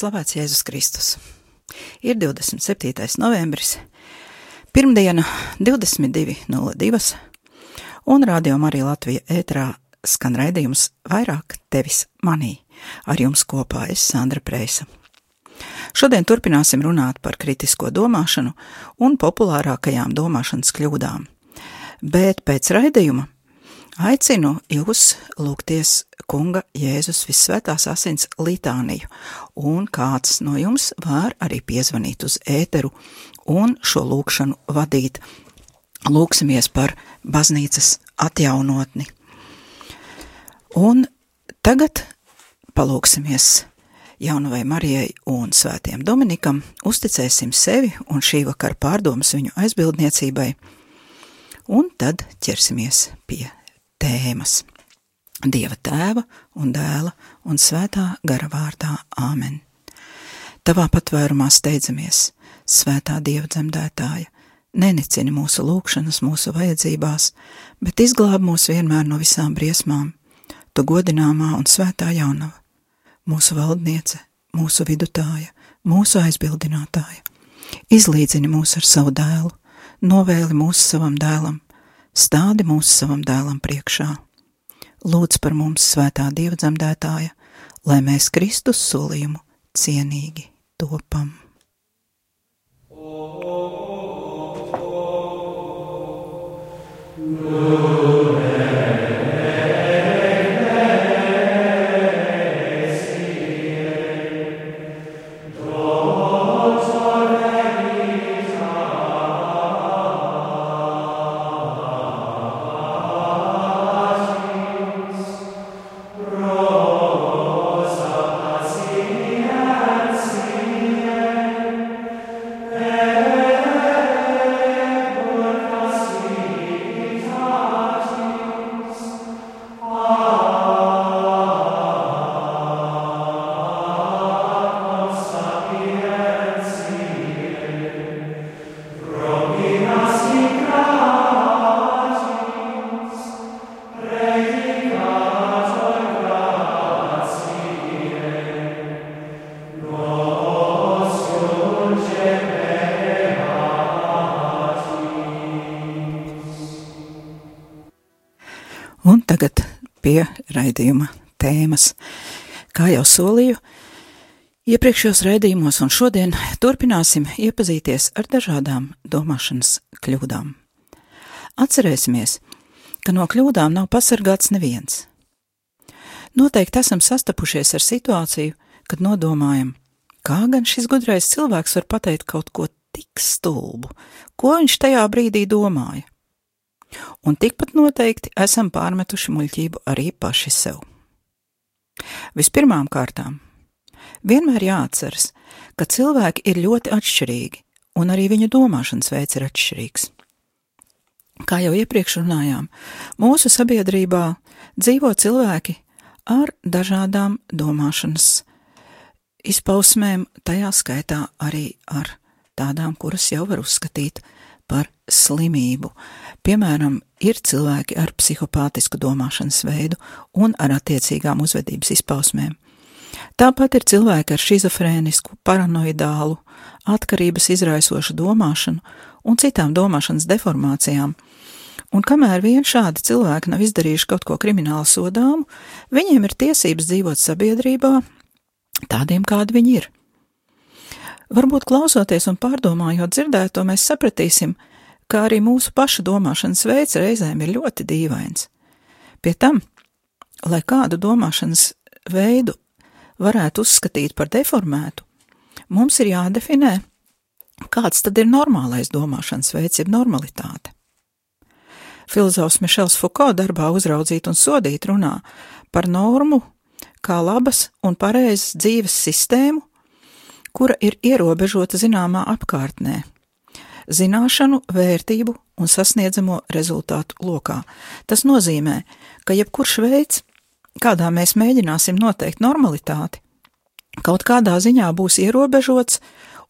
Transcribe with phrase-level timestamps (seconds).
[0.00, 1.08] slavēts Jēzus Kristus.
[2.02, 3.18] Ir 27.
[3.20, 3.76] novembris,
[4.72, 5.24] pirmdiena,
[5.60, 7.00] 22.02.
[8.06, 9.66] un rādījumā arī Latvija ētrā
[10.06, 12.56] skan raidījums vairāk tevis manī.
[13.04, 14.86] Ar jums kopā es Sandra Preisa.
[15.92, 18.54] Šodien turpināsim runāt par kritisko domāšanu
[19.04, 21.26] un populārākajām domāšanas kļūdām.
[22.00, 23.26] Bet pēc raidījuma
[24.00, 29.08] aicinu jūs lūgties Kunga Jēzus Visvētās asins litāniju,
[29.56, 32.92] un kāds no jums var arī piezvanīt uz ēteru
[33.50, 35.20] un šo lūgšanu vadīt.
[36.08, 36.94] Lūksimies par
[37.26, 39.04] baznīcas atjaunotni.
[40.80, 41.04] Un
[41.66, 42.04] tagad
[42.78, 43.50] palūksimies
[44.20, 50.50] Jaunavai Marijai un Svētiem Dominikam, uzticēsim sevi un šī vakara pārdomas viņu aizbildniecībai,
[51.68, 53.48] un tad ķersimies pie
[54.00, 54.60] tēmas.
[55.40, 56.24] Dieva tēva
[56.60, 57.12] un dēla
[57.48, 59.60] un svētā gara vārdā Āmen.
[60.64, 62.30] Tavā patvērumā steidzamies,
[62.68, 64.28] svētā Dieva dzemdētāja,
[64.76, 67.30] nenicini mūsu lūgšanas, mūsu vajadzībās,
[67.80, 70.12] bet izglāb mūs vienmēr no visām briesmām,
[70.76, 72.60] tu godināmā un svētā jaunava,
[73.24, 74.20] mūsu valdniece,
[74.56, 75.54] mūsu vidutāja,
[75.88, 77.24] mūsu aizbildinātāja.
[77.90, 79.50] Izlīdzini mūs ar savu dēlu,
[80.04, 81.60] novēli mūsu savam dēlam,
[82.14, 84.08] stādi mūsu savam dēlam priekšā.
[85.04, 87.32] Lūdz par mums svētā Dieva dzemdētāja,
[87.88, 89.40] lai mēs Kristus solījumu
[89.76, 90.50] cienīgi
[90.80, 91.32] topam.
[97.20, 98.39] Un
[160.10, 161.06] pie raidījuma
[161.38, 161.92] tēmas.
[162.74, 163.58] Kā jau solīju,
[164.70, 170.56] iepriekšējos raidījumos un šodien turpināsim iepazīties ar dažādām domāšanas kļūdām.
[171.62, 172.40] Atcerēsimies,
[173.06, 175.04] ka no kļūdām nav pasargāts neviens.
[176.38, 178.56] Noteikti esam sastapušies ar situāciju,
[178.90, 179.76] kad nodomājam,
[180.26, 183.94] kā gan šis gudrais cilvēks var pateikt kaut ko tik stulbu,
[184.34, 186.09] ko viņš tajā brīdī domāja.
[187.26, 190.80] Un tikpat noteikti esam pārmetuši muļķību arī paši sev.
[192.38, 193.38] Vispirmām kārtām,
[194.24, 195.30] vienmēr jāatceras,
[195.76, 197.62] ka cilvēki ir ļoti atšķirīgi,
[198.00, 200.08] un arī viņu domāšanas veids ir atšķirīgs.
[201.48, 202.68] Kā jau iepriekš runājām,
[203.20, 204.24] mūsu sabiedrībā
[204.76, 205.76] dzīvo cilvēki
[206.28, 208.42] ar dažādām domāšanas
[209.48, 212.16] izpausmēm, tajā skaitā arī ar
[212.60, 214.39] tādām, kuras jau var uzskatīt par
[215.10, 215.90] slimību.
[216.46, 219.98] Piemēram, ir cilvēki ar psihopātisku domāšanas veidu
[220.32, 222.54] un ar attiecīgām uzvedības izpausmēm.
[223.40, 226.38] Tāpat ir cilvēki ar schizofrēnisku, paranoidālu,
[226.88, 228.80] atkarības izraisošu domāšanu
[229.26, 231.14] un citām domāšanas deformācijām.
[231.90, 235.48] Un kamēr vien šādi cilvēki nav izdarījuši kaut ko krimināli sodāmu,
[235.90, 237.96] viņiem ir tiesības dzīvot sabiedrībā
[238.90, 239.90] tādiem, kādi viņi ir.
[241.30, 244.56] Varbūt klausoties un pārdomājot dzirdēto, mēs sapratīsim,
[245.10, 248.48] ka arī mūsu pašu domāšanas veids reizēm ir ļoti dīvains.
[249.22, 249.60] Pie tam,
[250.46, 251.68] lai kādu domāšanas
[252.10, 252.56] veidu
[253.22, 255.06] varētu uzskatīt par deformētu,
[255.70, 256.74] mums ir jādefinē,
[257.70, 260.74] kāds tad ir normālais domāšanas veids, jeb normalitāte.
[262.10, 265.20] Filozofs Mišels Fuko darbā uzraudzīt un sodīt runā
[265.70, 266.40] par normu
[267.06, 269.62] kā labas un pareizas dzīves sistēmu,
[270.56, 273.02] kura ir ierobežota zināmā apkārtnē,
[273.90, 277.60] zināšanu, vērtību un sasniedzamo rezultātu lokā.
[278.06, 278.82] Tas nozīmē,
[279.24, 280.22] ka jebkurš veids,
[280.80, 283.22] kādā mēs mēģināsim noteikt normalitāti,
[284.06, 286.00] kaut kādā ziņā būs ierobežots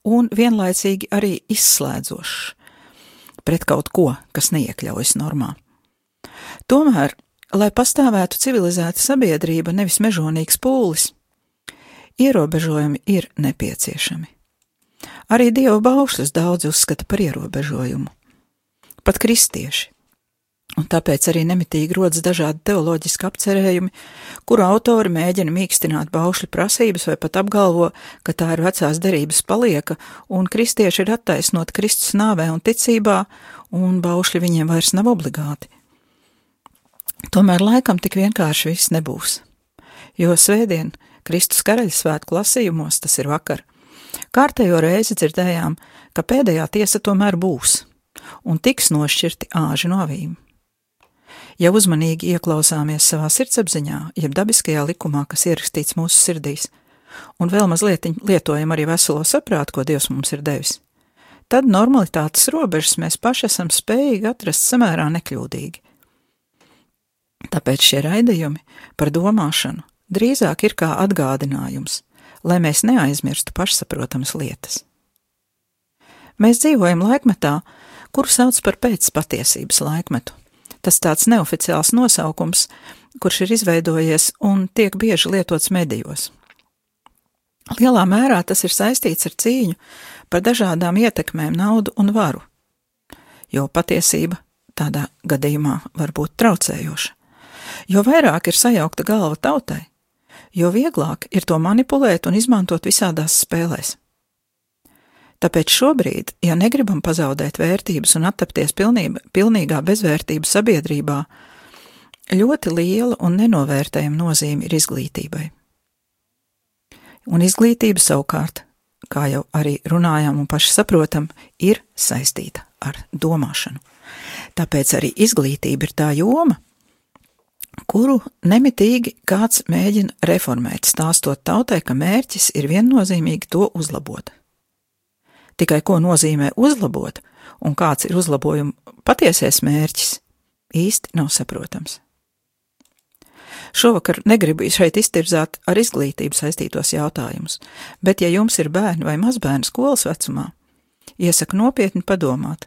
[0.05, 2.57] un vienlaicīgi arī izslēdzošs
[3.45, 5.55] pret kaut ko, kas neiekļaujas normā.
[6.71, 7.15] Tomēr,
[7.57, 11.11] lai pastāvētu civilizēta sabiedrība, nevis mežonīgs pūlis,
[12.21, 14.29] ierobežojumi ir nepieciešami.
[15.33, 18.11] Arī dievu baušļus daudzi uzskata par ierobežojumu.
[19.01, 19.89] Pat kristieši
[20.79, 23.91] un tāpēc arī nemitīgi rodas dažādi teoloģiski apcerējumi,
[24.49, 27.91] kuru autori mēģina mīkstināt baušļu prasības vai pat apgalvo,
[28.27, 33.25] ka tā ir vecās derības palieka, un kristieši ir attaisnoti Kristus nāvē un ticībā,
[33.75, 35.71] un baušļi viņiem vairs nav obligāti.
[37.35, 39.41] Tomēr laikam tik vienkārši viss nebūs,
[40.19, 40.95] jo svētdien
[41.27, 43.65] Kristus karaļsvētku lasījumos, tas ir vakar,
[44.35, 45.77] kārtējo reizi dzirdējām,
[46.17, 47.85] ka pēdējā tiesa tomēr būs,
[48.45, 50.37] un tiks nošķirti āži no avīm.
[51.61, 56.71] Ja uzmanīgi ieklausāmies savā sirdsapziņā, jeb dabiskajā likumā, kas ierakstīts mūsu sirdīs,
[57.39, 60.79] un vēl mazliet lietojam arī veselo saprātu, ko Dievs mums ir devis,
[61.53, 65.85] tad normalitātes robežas mēs paši esam spējīgi atrast samērā nekļūdīgi.
[67.51, 68.61] Tāpēc šie raidījumi
[69.01, 72.03] par domāšanu drīzāk ir kā atgādinājums,
[72.43, 74.83] lai mēs neaizmirstu pašsaprotamas lietas.
[76.41, 77.61] Mēs dzīvojam laikmetā,
[78.17, 80.35] kuru sauc par pēcpatiesības laikmetu.
[80.81, 82.67] Tas tāds neoficiāls nosaukums,
[83.21, 86.31] kurš ir izveidojies un tiek bieži lietots medijos.
[87.79, 89.77] Lielā mērā tas ir saistīts ar cīņu
[90.33, 92.41] par dažādām ietekmēm, naudu un varu,
[93.53, 94.41] jo patiesība
[94.75, 97.13] tādā gadījumā var būt traucējoša.
[97.93, 99.85] Jo vairāk ir sajaukta galva tautai,
[100.55, 103.97] jo vieglāk ir to manipulēt un izmantot visādās spēlēs.
[105.41, 111.23] Tāpēc šobrīd, ja negribam pazaudēt vērtības un attapties pilnība, pilnīgā bezvērtību sabiedrībā,
[112.37, 115.47] ļoti liela un nenovērtējama nozīme ir izglītībai.
[117.33, 118.67] Un izglītība savukārt,
[119.09, 123.81] kā jau arī runājām un paši saprotam, ir saistīta ar domāšanu.
[124.59, 126.59] Tāpēc arī izglītība ir tā joma,
[127.89, 134.33] kuru nemitīgi kāds mēģina reformēt, stāstot tautai, ka mērķis ir viennozīmīgi to uzlabot.
[135.61, 137.21] Tikai ko nozīmē uzlabot
[137.61, 140.15] un kāds ir uzlabojuma patiesais mērķis,
[140.77, 142.01] īsti nav saprotams.
[143.77, 147.61] Šovakar negribu šeit iztirzāt ar izglītību saistītos jautājumus,
[148.03, 150.49] bet, ja jums ir bērni vai mazbērni skolas vecumā,
[151.21, 152.67] iesaku nopietni padomāt,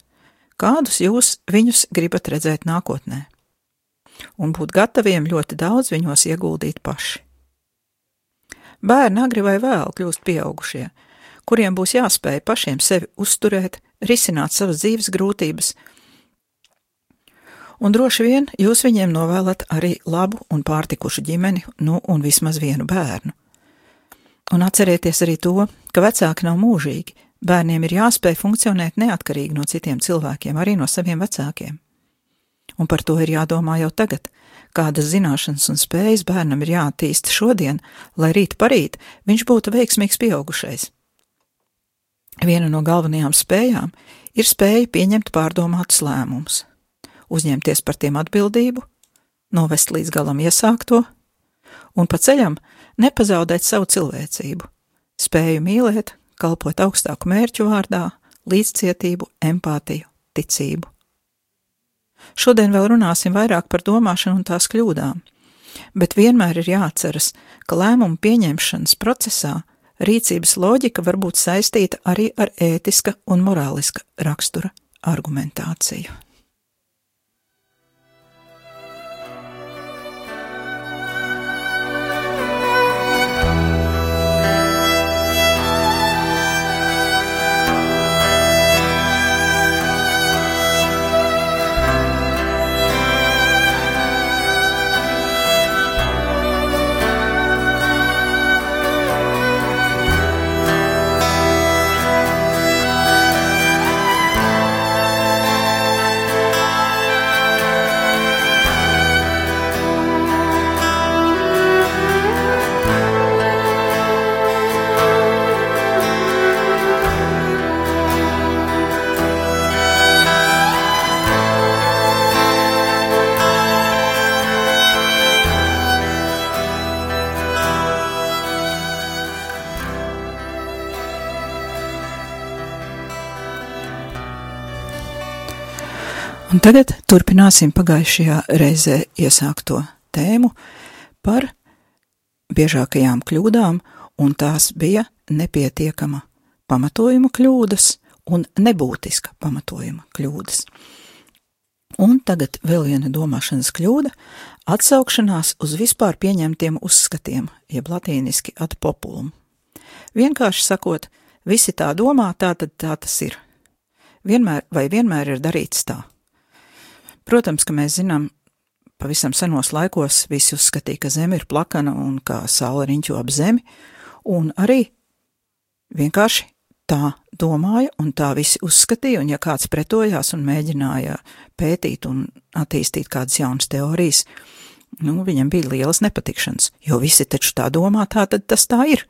[0.55, 3.25] kādus jūs viņus gribat redzēt nākotnē,
[4.37, 7.21] un būt gataviem ļoti daudz viņos ieguldīt paši.
[8.83, 10.89] Bērni agri vai vēl kļūst pieaugušie,
[11.47, 15.73] kuriem būs jāspēj pašiem sevi uzturēt, risināt savas dzīves grūtības.
[17.83, 22.85] Un droši vien jūs viņiem novēlat arī labu un pārtikušu ģimeni, nu un vismaz vienu
[22.87, 23.31] bērnu.
[24.53, 30.03] Un atcerieties arī to, ka vecāki nav mūžīgi, bērniem ir jāspēj funkcionēt neatkarīgi no citiem
[30.03, 31.79] cilvēkiem, arī no saviem vecākiem.
[32.81, 34.29] Un par to ir jādomā jau tagad,
[34.73, 37.79] kādas zināšanas un spējas bērnam ir jāattīst šodien,
[38.17, 38.97] lai rīt parīt
[39.29, 40.89] viņš būtu veiksmīgs pieaugušais.
[42.41, 43.91] Viena no galvenajām spējām
[44.33, 46.63] ir spēja pieņemt pārdomātus lēmumus,
[47.29, 48.81] uzņemties par tiem atbildību,
[49.53, 51.03] novest līdz galam iesākto
[51.93, 52.57] un pa ceļam
[53.01, 54.65] nepazaudēt savu cilvēcību,
[55.21, 58.07] spēju mīlēt, kalpot augstāku mērķu vārdā,
[58.49, 60.92] līdzcietību, empātiju, ticību.
[62.35, 65.21] Šodien vēl runāsim vairāk par domāšanu un tās kļūdām,
[65.97, 67.31] bet vienmēr ir jāatceras,
[67.67, 69.61] ka lēmumu pieņemšanas procesā
[70.03, 74.73] rīcības loģika var būt saistīta arī ar ētiska un morāliska rakstura
[75.13, 76.22] argumentāciju.
[136.63, 139.81] Tagad turpināsim pagājušajā reizē iesākto
[140.15, 140.53] tēmu
[141.25, 141.49] par
[142.55, 143.81] biežākajām kļūdām,
[144.23, 146.21] un tās bija nepietiekama
[146.71, 147.87] pamatojuma kļūdas
[148.31, 150.61] un nebūtiska pamatojuma kļūdas.
[151.99, 154.13] Un tagad vēl viena domāšanas kļūda-
[154.75, 159.33] atsaukšanās uz vispār pieņemtiem uzskatiem, jeb latīniski ad populum.
[160.15, 161.09] Vienkārši sakot,
[161.45, 163.37] visi tā domā, tā tad tā tas ir.
[164.25, 166.12] Vienmēr vai vienmēr ir darīts tā.
[167.27, 168.29] Protams, ka mēs zinām,
[168.99, 173.63] pavisam senos laikos visi uzskatīja, ka zeme ir plakana un ka saule riņķo ap zemi,
[174.29, 174.85] un arī
[175.95, 176.49] vienkārši
[176.89, 181.17] tā domāja, un tā visi uzskatīja, un ja kāds pretojās un mēģināja
[181.59, 182.25] pētīt un
[182.59, 184.23] attīstīt kādas jaunas teorijas,
[185.01, 189.05] nu, viņam bija lielas nepatikšanas, jo visi taču tā domā, tā tad tas tā ir.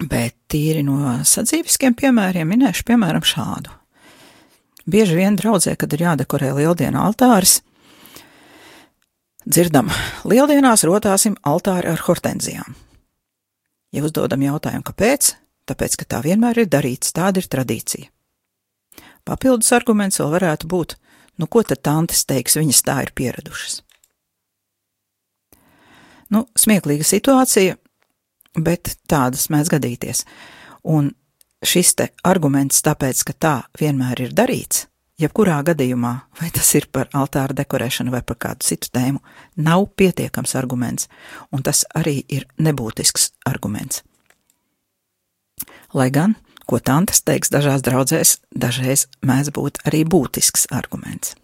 [0.00, 3.83] Bet tīri no sadzīviskiem piemēriem minēšu piemēram šādu.
[4.84, 7.62] Bieži vien draudzē, kad ir jādekorē lieldienu altāris,
[9.44, 9.88] dzirdam,
[10.28, 12.76] lieldienās rotāsim altāri ar hortenzijām.
[13.94, 15.34] Ja uzdodam jautājumu, kāpēc,
[15.70, 18.10] tāpēc, ka tā vienmēr ir darīts, tāda ir tradīcija.
[19.24, 20.96] Papildus arguments vēl varētu būt,
[21.40, 23.80] nu ko tad tantes teiks, viņas tā ir pieradušas.
[26.34, 27.76] Nu, smieklīga situācija,
[28.58, 30.24] bet tādas mēdz gadīties.
[30.84, 31.12] Un
[31.64, 34.86] šis te arguments, tāpēc, ka tā vienmēr ir darīts,
[35.20, 39.22] jebkurā gadījumā, vai tas ir par altāra dekorēšanu vai par kādu citu tēmu,
[39.56, 41.08] nav pietiekams arguments,
[41.52, 44.02] un tas arī ir nebūtisks arguments.
[45.94, 46.34] Lai gan,
[46.66, 51.36] ko tantes teiks dažās draudzēs, dažreiz mēdz būt arī būtisks arguments.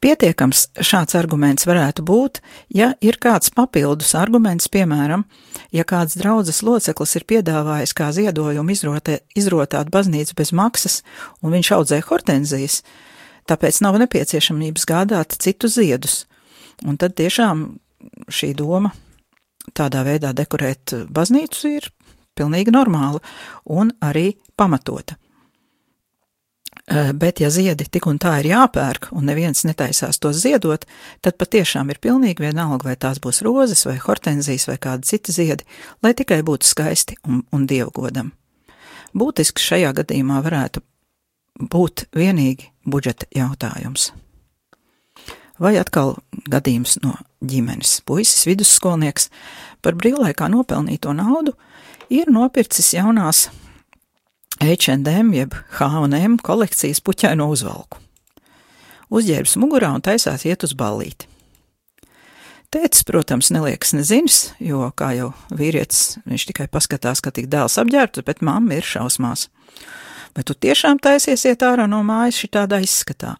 [0.00, 2.40] Pietiekams šāds arguments varētu būt,
[2.74, 5.24] ja ir kāds papildus arguments, piemēram,
[5.74, 11.00] ja kāds draudzes loceklis ir piedāvājis kā ziedojumu izrotē, izrotāt baznīcu bez maksas,
[11.42, 12.80] un viņš audzē hortenzijas,
[13.50, 16.24] tāpēc nav nepieciešamības gādāt citu ziedus.
[16.86, 17.66] Un tad tiešām
[18.32, 18.94] šī doma
[19.76, 21.90] tādā veidā dekorēt baznīcu ir
[22.38, 23.20] pilnīgi normāla
[23.70, 25.18] un arī pamatota.
[26.92, 30.82] Eh, bet, ja ziedi tik un tā ir jāpērk, un neviens netaisās tos ziedot,
[31.24, 35.64] tad patiešām ir pilnīgi vienalga, vai tās būs rozes, vai hortenzijas, vai kādi citi ziedi,
[36.04, 38.34] lai tikai būtu skaisti un, un dievgodam.
[39.16, 40.82] Būtiski šajā gadījumā varētu
[41.72, 44.10] būt vienīgi budžeta jautājums.
[45.56, 48.02] Vai atkal gadījums no ģimenes.
[48.04, 49.30] Puisis vidusskolnieks
[49.80, 51.56] par brīvlaikā nopelnīto naudu
[52.12, 53.46] ir nopircis jaunās
[54.62, 57.98] H&M jeb H&M kolekcijas puķaino uzvalku.
[59.10, 61.26] Uzģērbs mugurā un taisās iet uz ballīti.
[62.70, 68.22] Tētis, protams, neliekas nezinis, jo, kā jau vīrietis, viņš tikai paskatās, ka tik dēls apģērbts,
[68.22, 69.48] bet mamma ir šausmās.
[70.38, 73.34] Vai tu tiešām taisies iet ārā no mājas šitādā izskatā?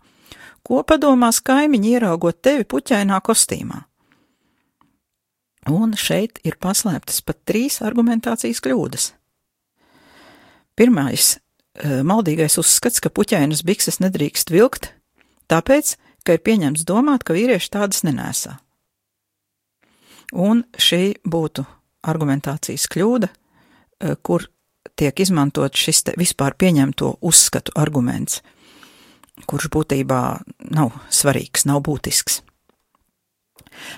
[0.66, 3.84] Ko padomās kaimiņi ieraugot tevi puķainā kostīmā?
[5.70, 9.12] Un šeit ir paslēptas pat trīs argumentācijas kļūdas.
[10.76, 11.36] Pirmais
[11.74, 14.92] eh,- maldīgais uzskats, ka puķainas bikses nedrīkst vilkt,
[15.48, 18.58] tāpēc, ka ir pieņemts domāt, ka vīrieši tādas nenēsā.
[20.32, 21.66] Un šī būtu
[22.08, 24.48] argumentācijas kļūda, eh, kur
[24.96, 28.40] tiek izmantot šis vispār pieņemto uzskatu arguments,
[29.46, 30.22] kurš būtībā
[30.70, 32.40] nav svarīgs, nav būtisks.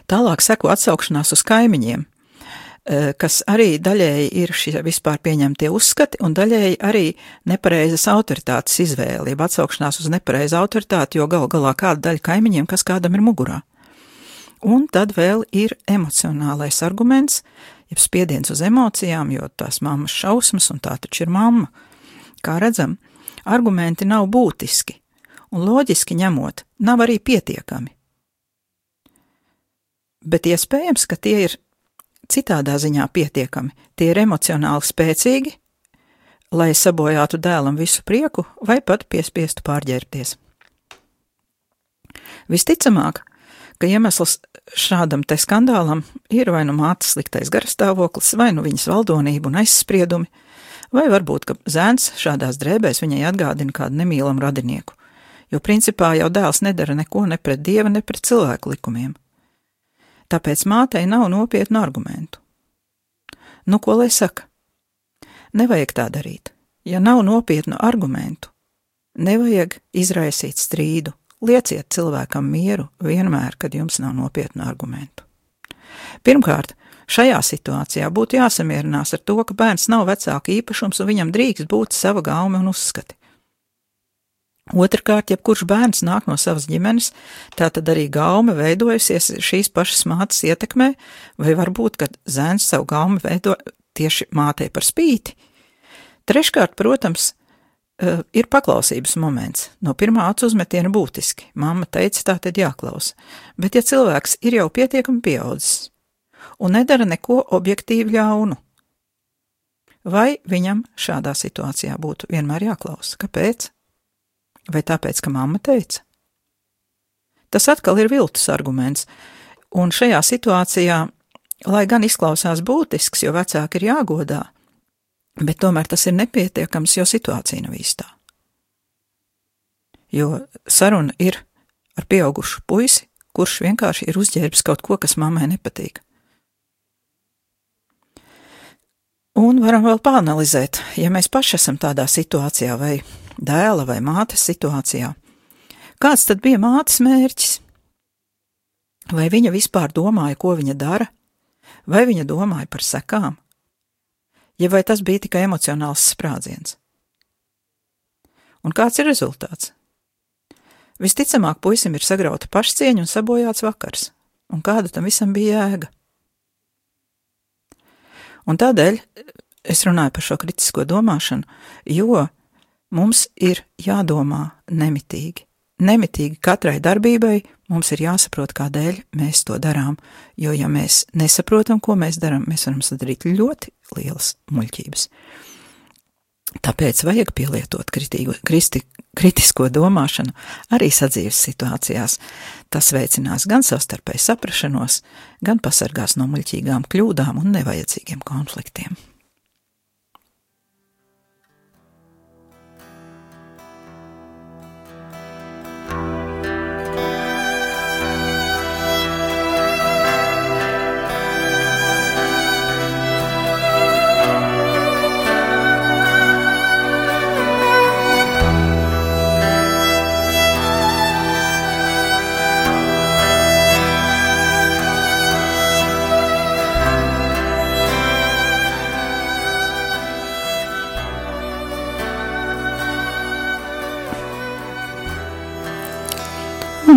[0.08, 2.06] Tālāk seko atsaukšanās uz kaimiņiem,
[2.84, 7.04] kas arī daļēji ir šie vispār pieņemtie uzskati, un daļēji arī
[7.48, 12.84] nepareizas autoritātes izvēle, jeb atsaukšanās uz nepareizu autoritāti, jo gal galā kāda daļa kaimiņiem, kas
[12.84, 13.62] kādam ir mugurā.
[14.64, 17.42] Un tad vēl ir emocionālais arguments,
[17.92, 21.68] jeb spiediens uz emocijām, jo tās mammas šausmas, un tā taču ir mamma.
[22.44, 22.98] Kā redzam,
[23.44, 24.96] argumenti nav būtiski,
[25.52, 27.92] un loģiski ņemot, nav arī pietiekami.
[30.24, 31.58] Bet iespējams, ka tie ir
[32.30, 33.74] citādā ziņā pietiekami.
[33.96, 35.52] Tie ir emocionāli spēcīgi,
[36.54, 40.36] lai sabojātu dēlam visu prieku vai pat piespiestu pārģērbties.
[42.50, 43.22] Visticamāk,
[43.78, 44.38] ka iemesls
[44.78, 50.30] šādam te skandālam ir vai nu mātes sliktais garastāvoklis, vai nu viņas valdonība un aizspriedumi,
[50.94, 54.94] vai varbūt, ka zēns šādās drēbēs viņai atgādina kādu nemīlamu radinieku,
[55.50, 59.14] jo principā jau dēls nedara neko ne pret dieva, ne pret cilvēku likumiem
[60.32, 62.40] tāpēc mātei nav nopietnu argumentu.
[63.66, 64.48] Nu, ko lai saka?
[65.54, 66.52] Nevajag tā darīt.
[66.84, 68.50] Ja nav nopietnu argumentu,
[69.16, 71.14] nevajag izraisīt strīdu.
[71.44, 75.24] Lieciet cilvēkam mieru vienmēr, kad jums nav nopietnu argumentu.
[76.24, 76.74] Pirmkārt,
[77.08, 81.96] šajā situācijā būtu jāsamierinās ar to, ka bērns nav vecāka īpašums un viņam drīkst būt
[81.96, 83.16] sava gauma un uzskati.
[84.72, 87.10] Otrakārt, jebkurš bērns nāk no savas ģimenes,
[87.52, 90.94] tā tad arī gaume veidojusies šīs pašas mātes ietekmē,
[91.36, 93.58] vai varbūt, kad zēns savu gaumu veido
[93.92, 95.36] tieši mātei par spīti.
[96.24, 97.34] Treškārt, protams,
[98.00, 99.68] eh, ir paklausības moments.
[99.82, 101.52] No pirmā acu uzmetiena būtiski.
[101.54, 103.12] Māma teica, tā tad jāklausa.
[103.58, 105.90] Bet ja cilvēks ir jau pietiekami pieaudzis
[106.58, 108.56] un nedara neko objektīvi ļaunu,
[110.04, 113.16] vai viņam šādā situācijā būtu vienmēr jāklausa?
[113.16, 113.70] Kāpēc?
[114.72, 116.02] Vai tāpēc, ka mamma teica?
[117.52, 119.06] Tas atkal ir viltus arguments,
[119.74, 120.98] un šajā situācijā,
[121.70, 124.40] lai gan izklausās būtisks, jo vecāki ir jāgodā,
[125.40, 128.08] bet tomēr tas ir nepietiekams, jo situācija nav īstā.
[130.14, 131.40] Jo saruna ir
[131.98, 136.00] ar pieaugušu puisi, kurš vienkārši ir uzģērbis kaut ko, kas mammai nepatīk.
[139.34, 143.00] Un varam vēl pāanalizēt, ja mēs paši esam tādā situācijā vai
[143.34, 145.08] dēla vai mātes situācijā.
[145.98, 147.56] Kāds tad bija mātes mērķis?
[149.10, 151.08] Vai viņa vispār domāja, ko viņa dara,
[151.90, 153.34] vai viņa domāja par sekām,
[154.62, 156.78] ja vai tas bija tikai emocionāls sprādziens?
[158.62, 159.72] Un kāds ir rezultāts?
[161.02, 164.12] Visticamāk, puisim ir sagrauta pašcieņa un sabojāts vakars,
[164.54, 165.90] un kāda tam visam bija jēga?
[168.50, 169.00] Un tādēļ
[169.64, 171.46] es runāju par šo kritisko domāšanu,
[171.88, 172.26] jo
[172.94, 175.48] Mums ir jādomā nemitīgi.
[175.82, 177.40] Nemitīgi katrai darbībai
[177.72, 179.96] mums ir jāsaprot, kādēļ mēs to darām,
[180.38, 185.08] jo, ja mēs nesaprotam, ko mēs darām, mēs varam sadarīt ļoti lielas muļķības.
[186.62, 188.84] Tāpēc vajag pielietot kritīgo, kristi,
[189.16, 190.34] kritisko domāšanu
[190.74, 192.18] arī sadzīves situācijās.
[192.70, 195.00] Tas veicinās gan savstarpēju saprašanos,
[195.44, 198.96] gan pasargās no muļķīgām kļūdām un nevajadzīgiem konfliktiem.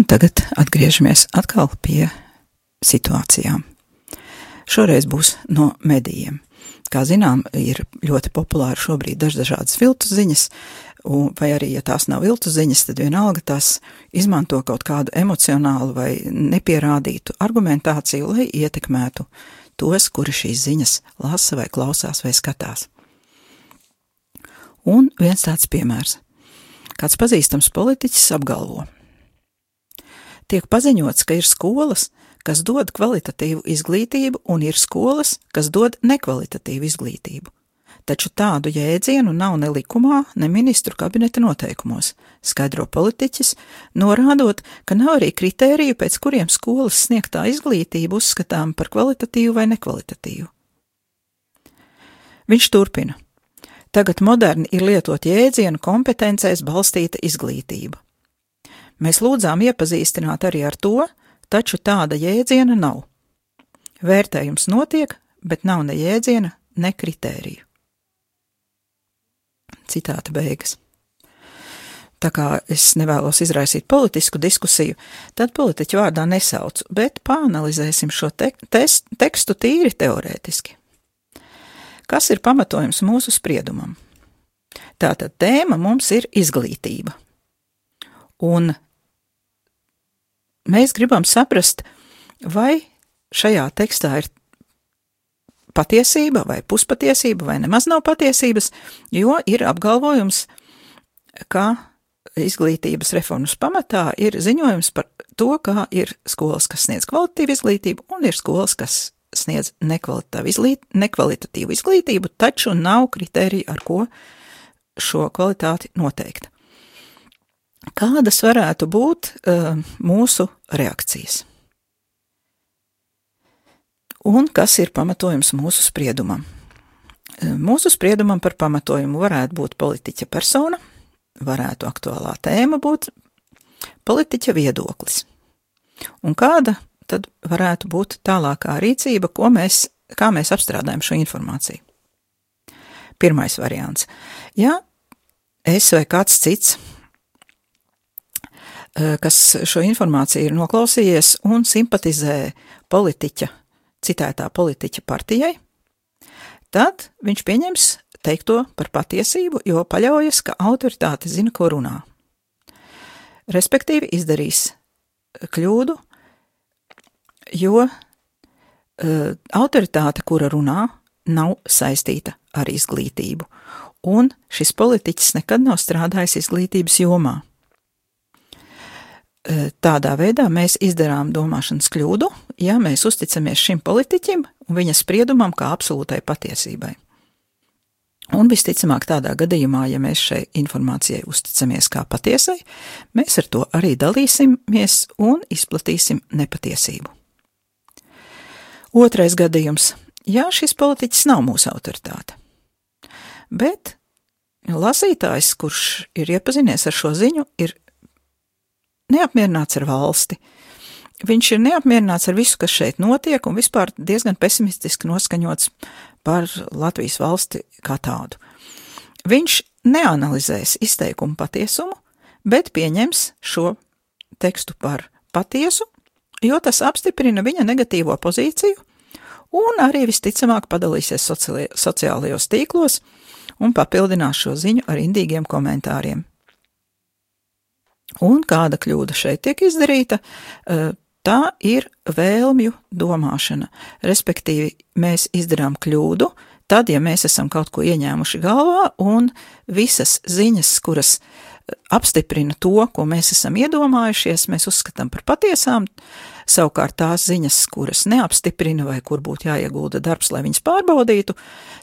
[0.07, 2.07] Tagad atgriežamies atkal pie
[2.85, 3.63] situācijām.
[4.67, 6.41] Šoreiz būs no medijiem.
[6.91, 10.43] Kā zinām, ir ļoti populāri šobrīd dažādas viltus ziņas,
[11.39, 13.77] vai arī, ja tās nav viltus ziņas, tad vienalga tās
[14.15, 19.27] izmanto kaut kādu emocionālu vai nepierādītu argumentāciju, lai ietekmētu
[19.79, 22.87] tos, kuri šīs ziņas lasa vai klausās vai skatās.
[24.87, 26.17] Un viens tāds piemērs.
[26.97, 28.87] Kāds pazīstams politiķis apgalvo,
[30.51, 32.09] tiek paziņots, ka ir skolas,
[32.47, 37.51] kas dod kvalitatīvu izglītību, un ir skolas, kas dod nekvalitatīvu izglītību.
[38.07, 43.55] Taču tādu jēdzienu nav ne likumā, ne ministru kabineta noteikumos, skaidro politiķis,
[43.99, 50.47] norādot, ka nav arī kritēriju, pēc kuriem skolas sniegtā izglītība uzskatām par kvalitatīvu vai nekvalitatīvu.
[52.47, 53.19] Viņš turpina.
[53.91, 57.99] Tagad moderni ir lietot jēdzienu kompetencēs balstīta izglītība.
[59.03, 61.05] Mēs lūdzām iepazīstināt arī ar to,
[61.49, 63.03] taču tāda jēdziena nav.
[64.01, 67.63] Vērtējums notiek, bet nav ne jēdziena, ne kritēriju.
[69.87, 70.75] Citāta beigas.
[72.17, 74.97] Tā kā es nevēlos izraisīt politisku diskusiju,
[75.37, 80.73] tad politiķu vārdā nesaucu, bet pāanalizēsim šo te tes tekstu tīri teorētiski.
[82.09, 83.93] Kas ir pamatojums mūsu spriedumam?
[84.97, 87.13] Tātad tēma mums ir izglītība.
[88.47, 88.71] Un
[90.67, 91.83] mēs gribam saprast,
[92.43, 92.81] vai
[93.35, 94.29] šajā tekstā ir
[95.77, 98.71] patiesība vai puspatiesība, vai nemaz nav patiesības,
[99.13, 100.45] jo ir apgalvojums,
[101.53, 101.75] ka
[102.37, 108.25] izglītības reformas pamatā ir ziņojums par to, kā ir skolas, kas sniedz kvalitatīvu izglītību, un
[108.27, 108.97] ir skolas, kas
[109.35, 110.49] sniedz izglītību,
[110.97, 114.05] nekvalitatīvu izglītību taču nav kritērija, ar ko
[114.97, 116.49] šo kvalitāti noteikt.
[117.95, 121.43] Kādas varētu būt uh, mūsu reakcijas?
[124.27, 126.43] Un kas ir pamatojums mūsu spriedumam?
[127.41, 130.79] Uh, mūsu spriedumam par pamatojumu varētu būt politiķa persona,
[131.39, 133.09] varētu aktuālā tēma būt
[134.07, 135.23] politiķa viedoklis.
[136.25, 136.75] Un kāda
[137.07, 141.81] tad varētu būt tālākā rīcība, ko mēs, kā mēs apstrādājam šo informāciju?
[143.17, 144.05] Pirmais variants.
[144.59, 144.77] Ja
[145.65, 146.96] es vai kāds cits eh,
[149.21, 149.37] kas
[149.69, 152.37] šo informāciju ir noklausījies un simpatizē
[152.89, 153.49] politiķa,
[154.05, 155.53] citētā politiķa partijai,
[156.73, 157.87] tad viņš pieņems
[158.25, 161.99] teikto par patiesību, jo paļaujas, ka autoritāte zina, ko runā.
[163.53, 164.71] Respektīvi izdarīs
[165.53, 165.95] kļūdu,
[167.55, 167.91] jo uh,
[169.55, 170.87] autoritāte, kura runā,
[171.27, 173.45] nav saistīta ar izglītību,
[174.07, 177.37] un šis politiķis nekad nav strādājis izglītības jomā.
[179.47, 182.27] Uh, tādā veidā mēs izdarām domāšanas kļūdu,
[182.59, 186.95] ja mēs uzticamies šim politiķim un viņa spriedumam kā absolūtai patiesībai.
[188.35, 192.57] Un visticamāk, tādā gadījumā, ja mēs šai informācijai uzticamies kā patiesai,
[193.15, 197.07] mēs ar to arī dalīsimies un izplatīsim nepatiesību.
[198.99, 199.93] Otrais gadījums-
[200.35, 202.35] jā, šis politiķis nav mūsu autoritāte.
[203.49, 203.95] Bet
[204.67, 207.75] lasītājs, kurš ir iepazinies ar šo ziņu, ir
[209.13, 210.37] neapmierināts ar valsti.
[211.27, 215.71] Viņš ir neapmierināts ar visu, kas šeit notiek, un vispār diezgan pesimistiski noskaņots
[216.27, 218.37] par Latvijas valsti kā tādu.
[219.27, 221.95] Viņš neanalizēs izteikumu patiesumu,
[222.45, 223.73] bet pieņems šo
[224.37, 225.87] tekstu par patiesu,
[226.45, 228.77] jo tas apstiprina viņa negatīvo pozīciju
[229.57, 231.25] un arī visticamāk padalīsies
[231.73, 233.01] sociālajos tīklos
[233.63, 236.25] un papildinās šo ziņu ar indīgiem komentāriem.
[238.23, 240.19] Un kāda kļūda šeit tiek izdarīta,
[240.65, 240.93] eh,
[241.27, 243.67] Tā ir vēlmju domāšana.
[244.07, 246.29] Respektīvi, mēs izdarām kļūdu,
[246.71, 249.27] tad, ja mēs esam kaut ko ieņēmuši galvā, un
[249.67, 255.89] visas ziņas, kuras eh, apstiprina to, ko mēs esam iedomājušies, mēs uzskatām par patiesām.
[256.47, 261.35] Savukārt tās ziņas, kuras neapstiprina vai kur būtu jāiegulda darbs, lai viņas pārbaudītu,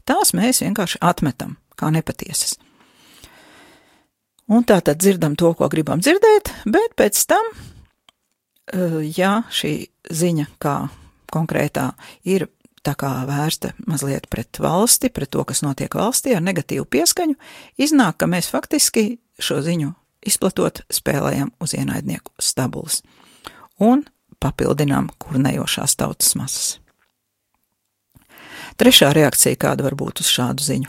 [0.09, 2.57] tās mēs vienkārši atmetam kā nepatiesas.
[4.53, 7.55] Un tā tad dzirdam to, ko gribam dzirdēt, bet pēc tam
[8.73, 9.75] Eh, ja šī
[10.09, 10.87] ziņa, kā
[11.33, 11.91] konkrētā,
[12.25, 12.47] ir
[12.85, 17.37] tā kā vērsta mazliet pret valsti, pret to, kas notiek valstī ar negatīvu pieskaņu,
[17.81, 19.93] iznāk, ka mēs faktiski šo ziņu
[20.25, 23.03] izplatot spēlējam uz ienaidnieku stabulas
[23.81, 24.07] un
[24.41, 26.79] papildinām kurnējošās tautas masas.
[28.81, 30.89] Trešā reakcija, kāda var būt uz šādu ziņu.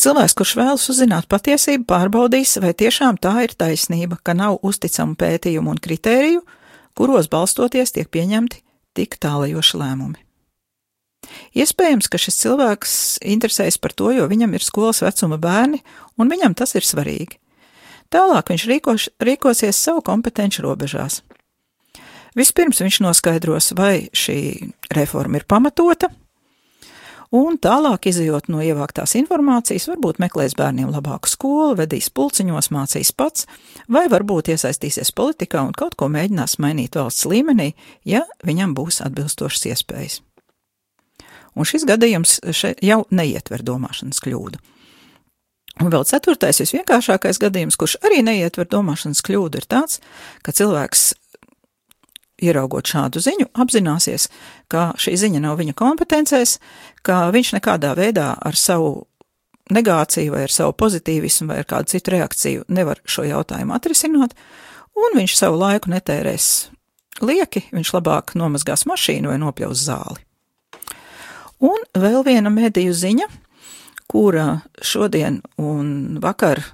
[0.00, 5.74] Cilvēks, kurš vēlas uzzināt patiesību, pārbaudīs, vai tiešām tā ir taisnība, ka nav uzticamu pētījumu
[5.74, 6.42] un kritēriju,
[6.96, 8.62] kuros balstoties tiek pieņemti
[8.96, 10.20] tik tālajoši lēmumi.
[11.56, 12.94] Iespējams, ka šis cilvēks
[13.34, 15.82] interesējas par to, jo viņam ir skolas vecuma bērni,
[16.18, 17.38] un viņam tas ir svarīgi.
[18.12, 21.22] Tālāk viņš rīkoš, rīkosies savu kompetenci robežās.
[22.36, 26.08] Vispirms viņš noskaidros, vai šī reforma ir pamatota,
[27.32, 33.46] un tālāk izējot no ievāktās informācijas, varbūt meklēs bērniem labāku skolu, vedīs pulciņos, mācīs pats,
[33.88, 37.72] vai varbūt iesaistīsies politikā un kaut ko mēģinās mainīt valsts līmenī,
[38.04, 40.20] ja viņam būs atbilstošas iespējas.
[41.52, 42.38] Un šis gadījums
[42.80, 44.60] jau neietver domāšanas kļūdu.
[45.80, 50.02] Un vēl ceturtais, visvienkāršākais gadījums, kurš arī neietver domāšanas kļūdu, ir tāds,
[50.44, 51.12] ka cilvēks
[52.42, 54.28] ieraugot šādu ziņu, apzināsies,
[54.72, 56.58] ka šī ziņa nav viņa kompetencēs,
[57.06, 59.06] ka viņš nekādā veidā ar savu
[59.72, 64.34] negāciju vai ar savu pozitīvismu vai ar kādu citu reakciju nevar šo jautājumu atrisināt,
[64.98, 66.48] un viņš savu laiku netērēs
[67.22, 70.22] lieki, viņš labāk nomazgās mašīnu vai nopļaus zāli.
[71.62, 73.28] Un vēl viena mediju ziņa,
[74.10, 74.46] kura
[74.82, 76.64] šodien un vakar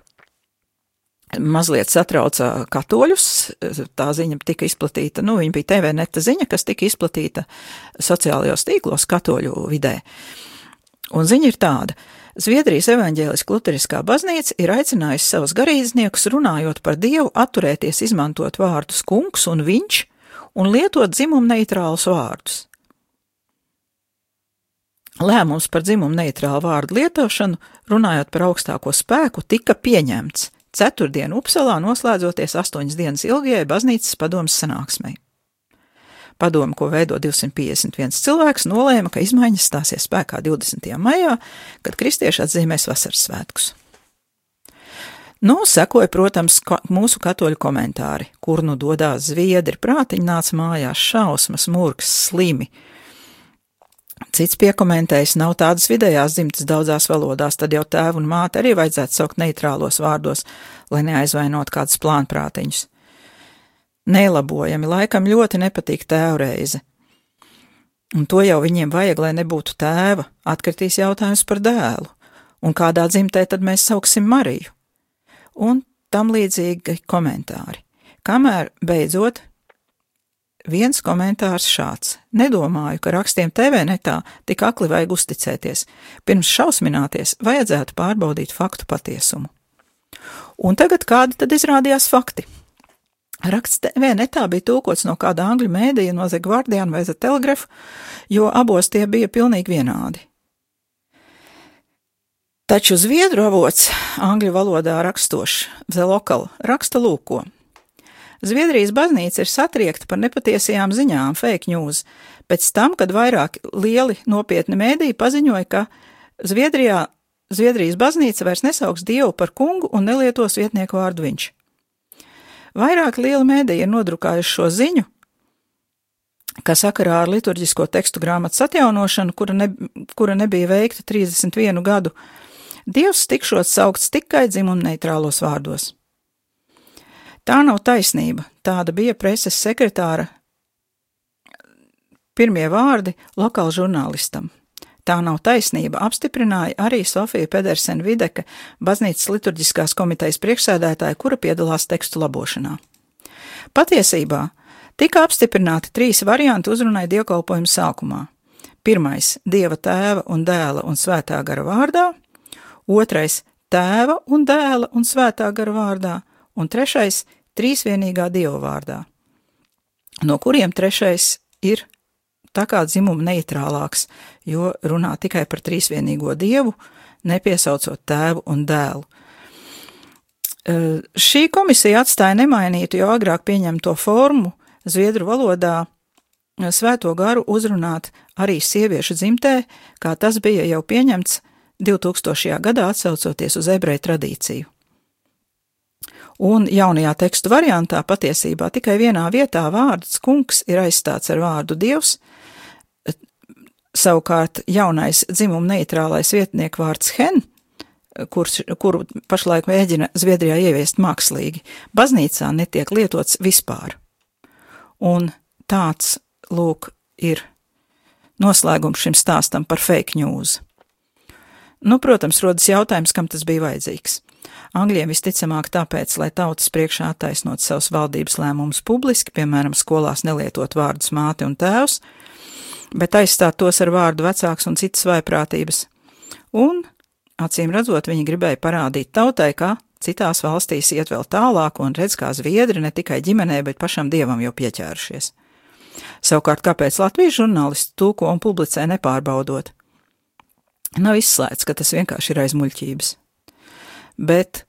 [1.36, 3.26] mazliet satrauca katoļus.
[3.98, 7.44] Tā ziņa tika izplatīta, nu, viņa bija TV neta ziņa, kas tika izplatīta
[8.00, 9.98] sociālajos tīklos katoļu vidē.
[11.16, 11.96] Un ziņa ir tāda.
[12.38, 19.48] Zviedrijas evaņģēliskā luteriskā baznīca ir aicinājusi savus garīdzniekus, runājot par Dievu, atturēties izmantot vārdus kungs
[19.50, 20.04] un viņš
[20.58, 22.60] un lietot dzimumu neitrālus vārdus.
[25.18, 27.58] Lēmums par dzimumu neitrālu vārdu lietošanu,
[27.90, 35.16] runājot par augstāko spēku, tika pieņemts Ceturtdien Upsalā noslēdzoties astoņas dienas ilgajai baznīcas padomas sanāksmei.
[36.38, 40.86] Padomu, ko veido 251 cilvēks, nolēma, ka izmaiņas stāsies spēkā 20.
[41.02, 41.34] maijā,
[41.82, 43.72] kad kristieši atzīmēs vasaras svētkus.
[45.42, 51.66] Nu, sekoja, protams, ka mūsu katoļu komentāri, kur nu dodās zviedri, prātiņi nāca mājās šausmas,
[51.74, 52.70] murgs, slimi,
[54.34, 59.14] Cits piekomentējis, nav tādas vidējās dzimtas daudzās valodās, tad jau tēvu un māti arī vajadzētu
[59.14, 60.44] saukt neitrālos vārdos,
[60.90, 62.84] lai neaizvainot kādus plānprātiņus.
[64.08, 66.80] Nelabojami, laikam ļoti nepatīk tēvreize.
[68.16, 72.08] Un to jau viņiem vajag, lai nebūtu tēva, atkritīs jautājums par dēlu,
[72.64, 74.72] un kādā dzimtē tad mēs sauksim Mariju.
[75.58, 77.82] Un tam līdzīgi komentāri.
[78.24, 79.42] Kamēr beidzot
[80.66, 85.86] viens komentārs šāds: Nedomāju, ka rakstiem TV netā tik akli vajag uzticēties.
[86.24, 89.52] Pirms šausmināties, vajadzētu pārbaudīt faktu patiesumu.
[90.58, 92.46] Un tagad kādi tad izrādījās fakti?
[93.38, 97.68] Raksts TV netā bija tulkots no kāda angļu mēdīja, no The Guardian vai The Telegraph,
[98.28, 100.24] jo abos tie bija pilnīgi vienādi.
[102.68, 103.86] Taču zviedru avots
[104.20, 107.46] angļu valodā rakstošs, The Local, raksta lūko.
[108.44, 112.04] Zviedrijas baznīca ir satriekta par nepatiesajām ziņām, fake news,
[112.46, 115.86] pēc tam, kad vairāk lieli nopietni mēdīji paziņoja, ka
[116.46, 117.08] Zviedrijā,
[117.50, 121.50] Zviedrijas baznīca vairs nesauks Dievu par kungu un nelietos vietnieku vārdu viņš.
[122.78, 125.04] Vairāk liela mēdīja ir nodrukājuši šo ziņu,
[126.62, 129.72] ka sakarā ar liturģisko tekstu grāmatas atjaunošanu, kura, ne,
[130.14, 132.14] kura nebija veikta 31 gadu,
[132.88, 135.90] Dievs tikšot saukts tikai dzimuma neitrālos vārdos.
[137.48, 140.26] Tā nav taisnība, tāda bija preses sekretāra
[142.36, 144.50] pirmie vārdi lokāla žurnālistam.
[145.08, 148.44] Tā nav taisnība, apstiprināja arī Sofija Pedersena Videka,
[148.84, 152.74] baznīcas liturģiskās komitejas priekšsēdētāja, kura piedalās tekstu labošanā.
[153.72, 154.42] Patiesībā
[155.00, 158.26] tika apstiprināti trīs varianti uzrunai dievkalpojuma sākumā.
[158.84, 162.12] Pirmais- Dieva tēva un dēla un svētā gara vārdā,
[162.86, 166.22] otrais- tēva un dēla un svētā gara vārdā,
[166.54, 167.24] un trešais-
[167.58, 169.02] trīsvienīgā dieva vārdā,
[170.22, 171.84] no kuriem trešais ir
[172.54, 174.06] tā kā dzimuma neitrālāks,
[174.48, 176.74] jo runā tikai par trīsvienīgo dievu,
[177.28, 179.04] nepiesaucot tēvu un dēlu.
[181.16, 184.52] Šī komisija atstāja nemainītu jau agrāk pieņemto formu
[184.84, 185.86] zviedru valodā
[186.74, 189.62] svēto garu uzrunāt arī sieviešu dzimtē,
[190.02, 191.40] kā tas bija jau pieņemts
[191.80, 192.58] 2000.
[192.60, 194.66] gadā atsaucoties uz ebreju tradīciju.
[196.38, 202.18] Un jaunajā tekstu variantā patiesībā tikai vienā vietā vārds kungs ir aizstāts ar vārdu dievs,
[203.98, 207.42] savukārt jaunais dzimuma neitrālais vietnieku vārds hen,
[208.30, 211.64] kurš, kuru pašlaik mēģina Zviedrijā ieviest mākslīgi,
[211.96, 213.96] baznīcā netiek lietots vispār.
[214.98, 215.32] Un
[215.70, 216.18] tāds,
[216.50, 217.42] lūk, ir
[218.42, 220.60] noslēgums šim stāstam par fake news.
[221.82, 224.20] Nu, protams, rodas jautājums, kam tas bija vajadzīgs.
[224.76, 231.12] Angļiem visticamāk tāpēc, lai tautas priekšā attaisnot savus valdības lēmumus publiski, piemēram, skolās nelietot vārdus
[231.16, 232.00] māte un tēvs,
[232.94, 235.86] bet aizstāt tos ar vārdu vecāks un citas vaiprātības.
[236.56, 236.82] Un,
[237.40, 242.32] acīm redzot, viņi gribēja parādīt tautai, ka citās valstīs iet vēl tālāk un redz, kā
[242.36, 245.32] zviedri ne tikai ģimenē, bet pašam dievam jau pieķērušies.
[246.22, 249.72] Savukārt, kāpēc Latvijas žurnālisti tūko un publicē nepārbaudot?
[250.98, 253.16] Nav izslēgts, ka tas vienkārši ir aiz muļķības.
[254.18, 254.64] Bet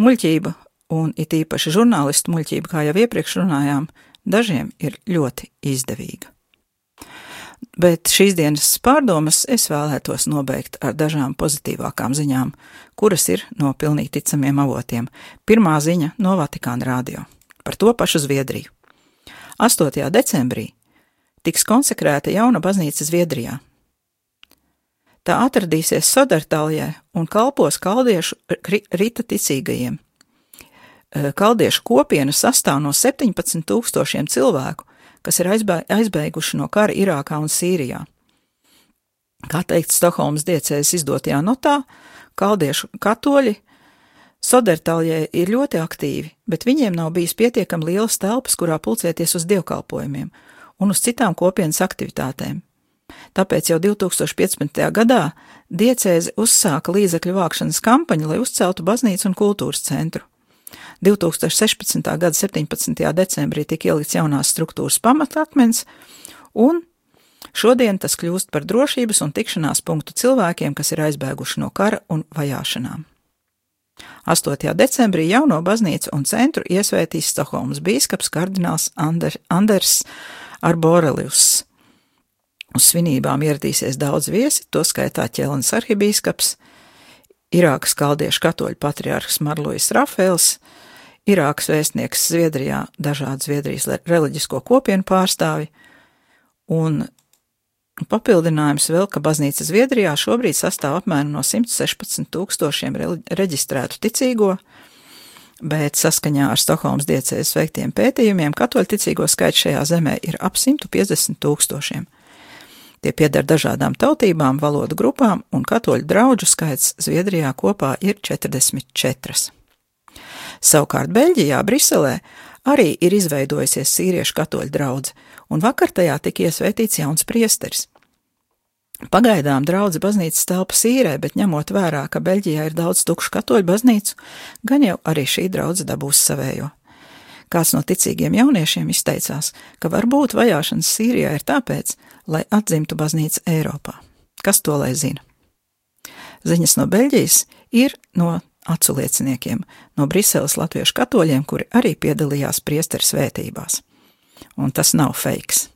[0.00, 0.54] muļķība,
[0.94, 3.88] un it īpaši žurnālistu muļķība, kā jau iepriekš runājām,
[4.24, 6.30] dažiem ir ļoti izdevīga.
[7.78, 12.50] Bet šīs dienas pārdomas es vēlētos nobeigt ar dažām pozitīvākām ziņām,
[12.98, 15.08] kuras ir no pilnīgi ticamiem avotiem.
[15.48, 17.24] Pirmā ziņa no Vatikāna rādio
[17.62, 18.70] par to pašu Zviedriju.
[19.58, 20.10] 8.
[20.10, 20.72] decembrī
[21.46, 23.58] tiks konsekrēta jauna baznīca Zviedrijā,
[25.22, 28.40] Tā atradīsies Sodartaljē un kalpos kaldiešu
[28.98, 30.00] rita ticīgajiem.
[31.38, 34.86] Kaldiešu kopiena sastāv no 17 tūkstošiem cilvēku,
[35.22, 38.00] kas ir aizbēguši no kara Irākā un Sīrijā.
[39.50, 41.82] Kā teikt Stokholmas diecēs izdotajā notā,
[42.38, 43.54] kaldiešu katoļi
[44.42, 50.32] Sodertaljē ir ļoti aktīvi, bet viņiem nav bijis pietiekami lielas telpas, kurā pulcēties uz dievkalpojumiem
[50.82, 52.58] un uz citām kopienas aktivitātēm.
[53.36, 54.82] Tāpēc jau 2015.
[54.92, 55.22] gadā
[55.72, 60.26] diecēze uzsāka līdzekļu vākšanas kampaņu, lai uzceltu baznīcu un kultūras centru.
[61.04, 62.02] 2016.
[62.04, 63.02] gada 17.
[63.12, 65.84] decembrī tika ielikts jaunās struktūras pamatakmens,
[66.54, 66.82] un
[67.52, 72.24] šodien tas kļūst par drošības un tikšanās punktu cilvēkiem, kas ir aizbēguši no kara un
[72.36, 73.08] vajāšanām.
[74.26, 74.74] 8.
[74.78, 80.02] decembrī jauno baznīcu un centru iesvētīs Stokholmas bīskaps kardināls Ander, Anders
[80.62, 81.64] Arborelius.
[82.72, 86.56] Uz svinībām ieradīsies daudz viesi, to skaitā ķelnes arhibīskaps,
[87.52, 90.46] Irākas kaldiešu katoļu patriārhs Marlojas Rafēls,
[91.28, 95.68] Irākas vēstnieks Zviedrijā, dažādu Zviedrijas reliģisko kopienu pārstāvi,
[96.72, 97.04] un
[98.08, 102.96] papildinājums vēl, ka baznīca Zviedrijā šobrīd sastāv apmēram no 116 tūkstošiem
[103.36, 104.56] reģistrētu ticīgo,
[105.62, 111.38] bet saskaņā ar Stokholmas diecējas veiktiem pētījumiem katoļu ticīgo skaits šajā zemē ir ap 150
[111.42, 112.08] tūkstošiem.
[113.02, 119.50] Tie pieder dažādām tautībām, valodu grupām, un katoļu draugu skaits Zviedrijā kopā ir 44.
[120.62, 122.20] Savukārt Beļģijā, Briselē,
[122.62, 125.16] arī ir izveidojusies sīriešu katoļu draudze,
[125.50, 127.88] un vakar tajā tika iesvētīts jauns priesteris.
[129.10, 134.14] Pagaidām draudz baznīcas telpa sīrē, bet ņemot vērā, ka Beļģijā ir daudz tukšu katoļu baznīcu,
[134.62, 136.70] gan jau arī šī draudze dabūs savējo.
[137.52, 139.50] Kāds no ticīgiem jauniešiem izteicās,
[139.82, 143.98] ka varbūt vajāšanas Sīrijā ir tāpēc, lai atzimtu baznīca Eiropā.
[144.42, 145.22] Kas to lai zina?
[146.46, 147.44] Ziņas no Beļģijas
[147.78, 149.62] ir no acu lieciniekiem,
[149.98, 153.80] no Briseles latviešu katoļiem, kuri arī piedalījās priesteru svētībās.
[154.58, 155.68] Un tas nav feiks.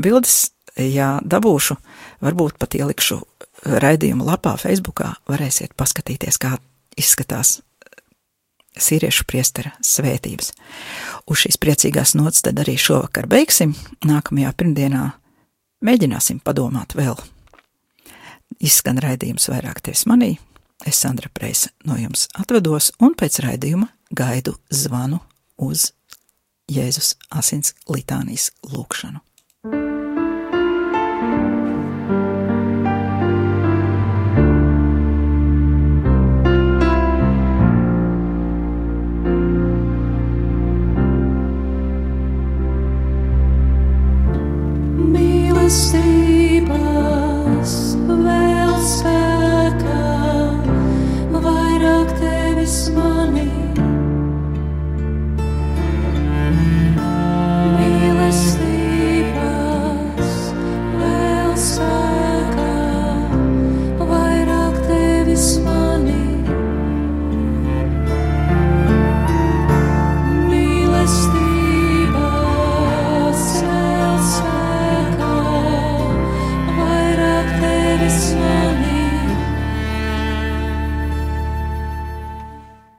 [0.00, 1.76] Bildes, ja dabūšu,
[2.24, 3.20] varbūt pat ielikšu
[3.64, 6.56] raidījumu lapā Facebookā, varēsiet paskatīties, kā
[7.00, 7.58] izskatās
[8.78, 10.52] sīriešu priestera svētības.
[11.26, 13.74] Uz šīs priecīgās nots tad arī šovakar beigsim.
[14.06, 15.04] Nākamajā pirmdienā
[15.86, 17.16] mēģināsim padomāt vēl.
[18.60, 20.36] Izskan raidījums vairāk tevis manī.
[20.86, 25.20] Es Sandra Preisa no jums atvedos un pēc raidījuma gaidu zvanu
[25.60, 25.90] uz
[26.70, 29.20] Jēzus asins litānijas lūkšanu.